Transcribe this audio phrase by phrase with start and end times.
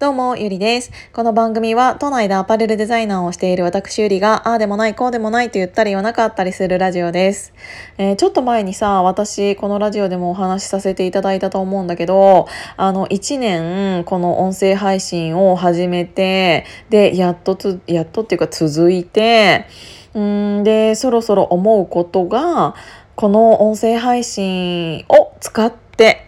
[0.00, 0.92] どうも、ゆりです。
[1.12, 7.52] この番組は、都内でアパレルデザイナーをしている私ゆりが、ああでもない、こうでもないと言ったり言わなかったりするラジオです。
[7.98, 19.66] えー、ちょっと前にさ、私、このラジオでもお話しさせていただいたと思うんだけど、あの、1年、この音声配信を始めて、で、やっとつ、やっとっていうか続いて、
[20.16, 22.76] んで、そろそろ思うことが、
[23.16, 26.27] この音声配信を使って、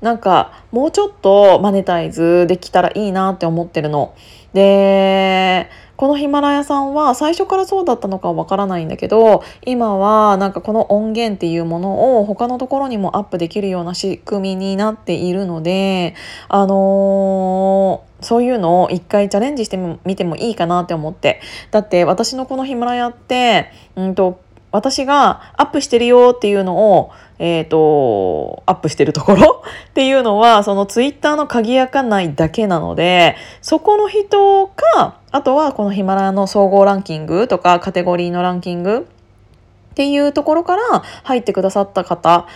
[0.00, 4.14] なんかもうちょっとマネタイズできたらいいなって思ってるの。
[4.54, 16.14] でこのヒマラヤさんは最初からそうだったのかわからないんだけど今はなんかこの音源っていうものを他のところにもアップできるような仕組みになっているので
[16.48, 24.40] あのーそういうのを一回チャレンジしてみてもいいかなって思ってだって私のこのヒマラヤって、うんと
[24.70, 39.06] 私がアップしてるよっていうのを、えっ、ー、と、アップしてるところ っていうのは、そのツイッターの鍵開かないだけなので、そこの人か、あとはこのヒマラヤの総合ランキングとかカテゴリーのランキング
[39.92, 42.46] っていうところから入ってくださった方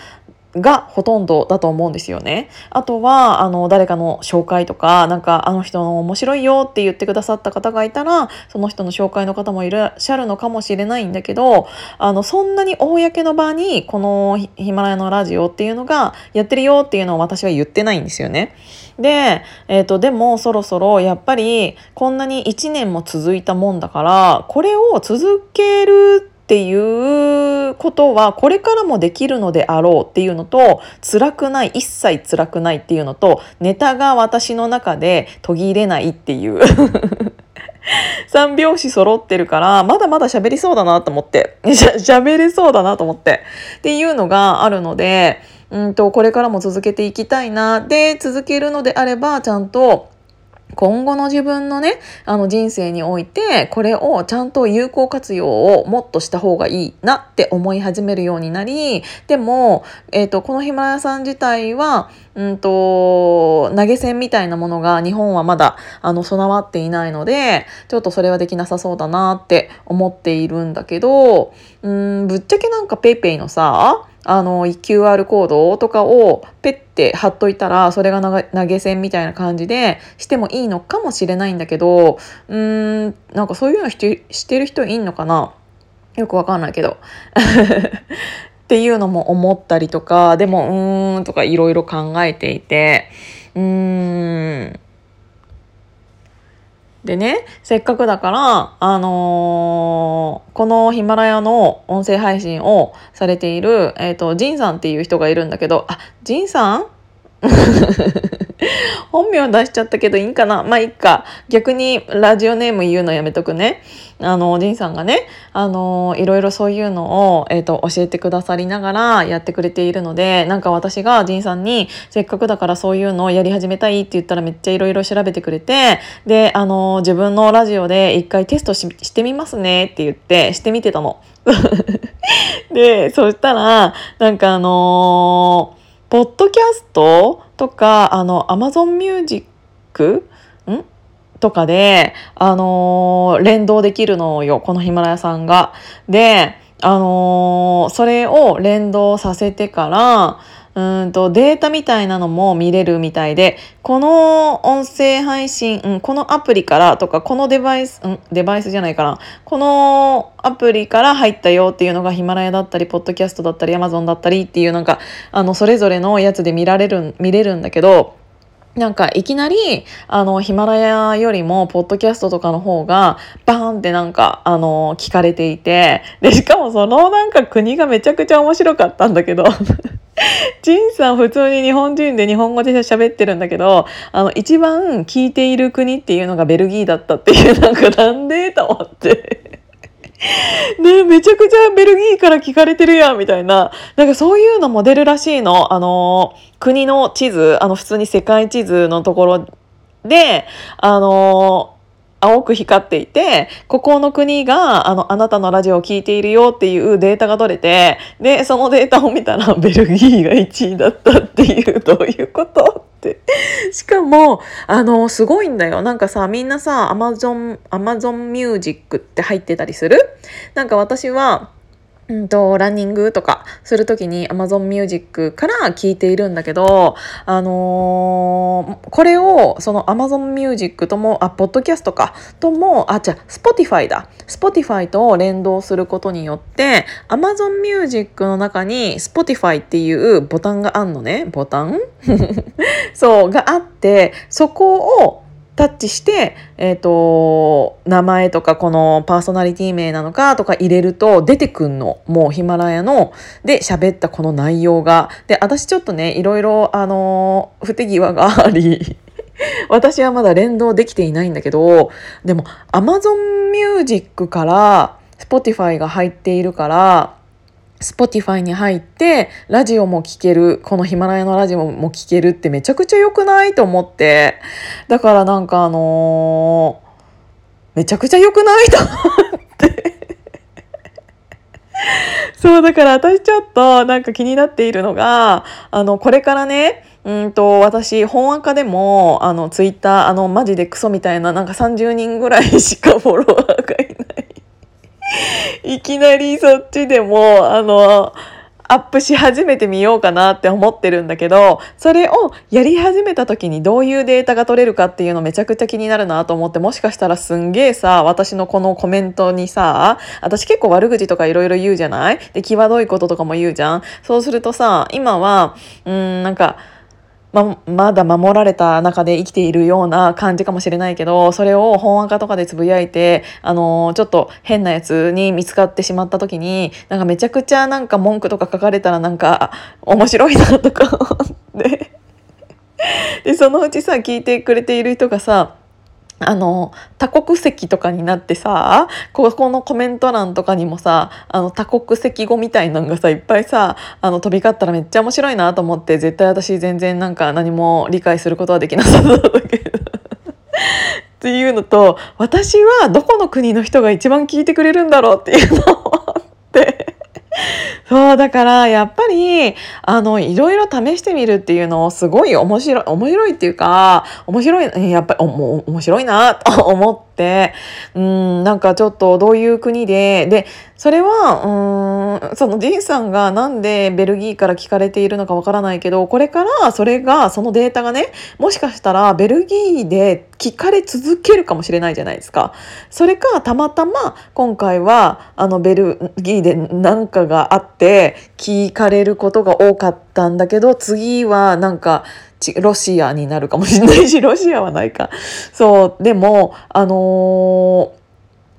[0.55, 2.49] がほとんどだと思うんですよね。
[2.71, 11.67] あとはあの誰かの紹介とかなんかあの人の面白いよって言ってくださった方がいたらその人の紹介の方もいらっしゃるのかもしれないんだけど
[11.99, 18.55] あのそんなに公の場にこのヒマラヤのラジオっていうのがやってるよっていうのを私は言ってないんですよね。
[18.99, 26.75] で、えーと、でもそろそろやっぱりこんなに1年も続いたもんだからこれを続けるってい
[27.71, 36.61] うことはこれからもできるのであろうっていうのと辛くない一切辛くないっていうのとネタが私の中で途切れないっていう。
[38.29, 41.59] 三拍子揃ってるからまだまだ喋りそうだなと思って。
[41.65, 43.41] 喋れそうだなと思って。
[43.79, 47.81] っていうのがあるのでうんとこれからも続けていきたいな。
[47.81, 50.12] で続けるのであればちゃんと
[50.75, 71.53] 今後の自分のね、あの人生において、これをちゃんと有効活用をもっとした方がいいなって思い始めるようになり、でも、えっ、ー、と、このヒマラヤさん自体は、うんと、投げ銭みたいなものが日本はまだ、あの、備わっていないので、ちょっとそれはできなさそうだなって思っているんだけど、
[71.83, 82.19] うん、ぶっちゃけなんか PayPay のさ、あの QR コードとかをペッて貼っといたらそれが投げ銭みたいな感じでしてもいいのかもしれないんだけど
[82.49, 85.55] うーんなんかそういうのしてしてる人いんのかな？
[86.17, 86.99] よくわかんないけど。
[88.65, 93.09] っていうのも思ったりとかでもうーんとかいろいろ考えていて。
[93.55, 94.81] うーん。
[97.05, 106.87] でね、せっかくだから、あのー、このヒマラヤの音声配信をされている、えっ、ー、と、ジンさんっていう人がいるんだけど、あ、ジンさん？
[109.11, 110.63] 本名出しちゃったけどいいんかな？
[110.63, 111.25] まあいいか。
[111.49, 113.83] 逆にラジオネーム言うのやめとくね。
[114.21, 131.19] あの、ジンさんがね、あの、いろいろそういうのを、えっ、ー、と、教えてくださりながらやってくれているので、なんか私がジンさんに、せっかくだからそういうのをやり始めたいって言ったらめっちゃいろいろ調べてくれて、で、あの、自分のラジオで一回テストしてみますねって言って、してみてたの。
[132.73, 135.82] で、そしたら、なんかあのー
[136.13, 139.45] ポッドキャストとか、あの、アマゾンミュージッ
[139.95, 140.29] ク
[140.71, 140.85] ん？
[141.41, 145.73] とかで、あのー、連動できるのよ、このヒマラヤさんが。
[146.11, 150.39] で、あのー、それを連動させてから、
[150.75, 159.19] うんとデータみたいなのも見れるみたいでこの音声配信、うん、このアプリからとかこのデバイス、うん、デバイスじゃないかな。
[159.45, 164.99] このアプリから入ったよっていうのがヒマラヤだったりポッドキャストだったりアマゾンだったりっていうなんか
[165.31, 168.17] あのそれぞれのやつで見られる見れるんだけど
[168.75, 179.45] なんかいきなりあのヒマラヤよりもポッドキャストとかの方がバーンってなんかあの聞かれていてでしかもそのなんか国がめちゃくちゃ面白かったんだけど。
[180.63, 189.61] ジンさん普通に日本人で日本語で喋ってるんだけど、あの、一番聞いている国っていうのがベルギーだったっていう、なんかなんでと思って。
[190.79, 193.73] ねめちゃくちゃベルギーから聞かれてるやんみたいな。
[193.97, 195.73] なんかそういうのも出るらしいの。
[195.73, 199.47] あの、国の地図、あの普通に世界地図のところ
[200.05, 200.47] で、
[200.79, 201.72] あの、
[202.23, 213.19] 青く光っていて、ここの国があのあなたのラジオを聴いているよっていうデータが取れて、で、そのデータを見たら ベルギーが1位だったっていう、どういうことって。
[213.73, 215.83] しかも、あの、すごいんだよ。
[215.83, 219.99] なんかさ、みんなさ、アマゾン、アマゾンミュージックって入ってたりする？
[220.55, 221.51] なんか私は、
[222.13, 226.95] うんと、ランニングとかするときに Amazon Music から聞いているんだけど、
[227.25, 234.09] あのー、これをその Amazon Music とも、あ、ポッドキャストか、とも、あ、じゃ Spotify だ。
[234.27, 241.25] Spotify と連動することによって、Amazon Music の中に Spotify っていうボタンがあんのね。
[241.25, 241.81] ボタン？
[242.93, 244.77] そう、があって、そこ
[245.07, 245.22] を
[245.55, 252.01] タッチして、えーと、名前とかこのパーソナリティ名なのかとか入れると出てくんの。
[252.07, 253.13] もうヒマラヤの。
[253.45, 255.11] で喋ったこの内容が。
[255.27, 258.97] で私ちょっとねいろいろあの不手際があり
[259.69, 261.91] 私はまだ連動できていないんだけど
[262.25, 267.15] でも Amazon Music から Spotify が入っているから
[267.83, 274.41] Spotify に入ってラジオも聴けるこのヒマラヤのラジオも聴けるってめちゃくちゃ良くないと思って。
[274.89, 278.91] だからなんかあのー、めちゃくちゃ良くないと思っ
[279.59, 280.09] て。
[282.39, 294.29] そうだから私ちょっとなんか気になっているのがあのこれからねうんと私本赤でもあのツイッターあのマジでクソみたいななんか30人ぐらいしかフォロワーがいない。
[295.65, 298.13] いきなりそっちでも、あの、
[298.69, 312.19] アップし始めてみようかなって思ってるんだけど、それをやり始めた時にどういうデータが取れるかっていうのめちゃくちゃ気になるなと思って、もしかしたらすんげえさ、私のこのコメントにさ、私結構悪口とかいろいろ言うじゃない？
[312.33, 313.83] で、際どいこととかも言うじゃん？
[314.03, 315.55] そうするとさ、今は、
[315.85, 316.57] うん、なんか、
[317.33, 329.51] ままだ守られた中で生きているような感じかもしれないけどそれを本赤とかでつぶやいてあのちょっと変なやつに見つかってしまった時になんかめちゃくちゃなんか文句とか書かれたらなんか
[329.83, 331.93] 面白いなとか思って。
[333.23, 335.55] でそのうちさ聞いてくれている人がさ
[336.29, 349.81] あの多国籍とかになってさここのコメント欄とかにもさあの多国籍語みたいなのがさいっぱいさあの飛び交ったらめっちゃ面白いなと思って絶対私全然なんか何も理解することはできなさそうだけど。
[349.81, 355.92] っていうのと私はどこの国の人が一番聞いてくれるんだろうっていうのを
[358.17, 367.12] だからやっぱり、あの、いろいろ試してみるっていうのをすごい面白い、面白いっていうか、面白い、やっぱり、お面白いなと思って、
[367.95, 382.53] うん、なんかちょっとどういう国で、で、それは、うん、そのジンさんがなんでベルギーから聞かれているのかわからないけど、これからそれが、そのデータがね、もしかしたらベルギーで聞かれ続けるかもしれないじゃないですか。
[382.91, 392.05] それか、たまたま今回は、あの、ベルギーで何かがあって聞かれることが多かったんだけど、次はなんか、
[392.61, 395.11] ロシアになるかもしれないし、 ロシアはないか。
[395.53, 398.03] そう、でも、あのー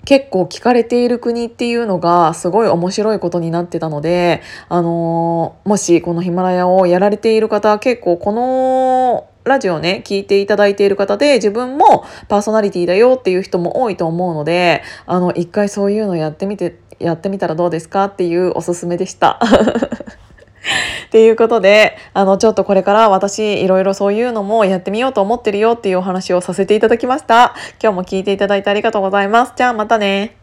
[0.06, 19.40] 結構聞かれている国っていうのがすごい面白いことになってたので、あのー、もしこのヒマラヤをやられている方は結構このラジオね、聞いていただいている方で自分もパーソナリティだよっていう人も多いと思うので、あの、一回そういうのやってみて、やってみたらどうですかっていうおすすめでした。
[21.08, 27.54] っていうことで、あの、ちょっとこれから私、いろいろそういうのもやってみようと思ってるよっていうお話をさせていただきました。
[27.82, 29.54] 今日も聞いていただいてありがとうございます。
[29.56, 30.43] じゃあまたね。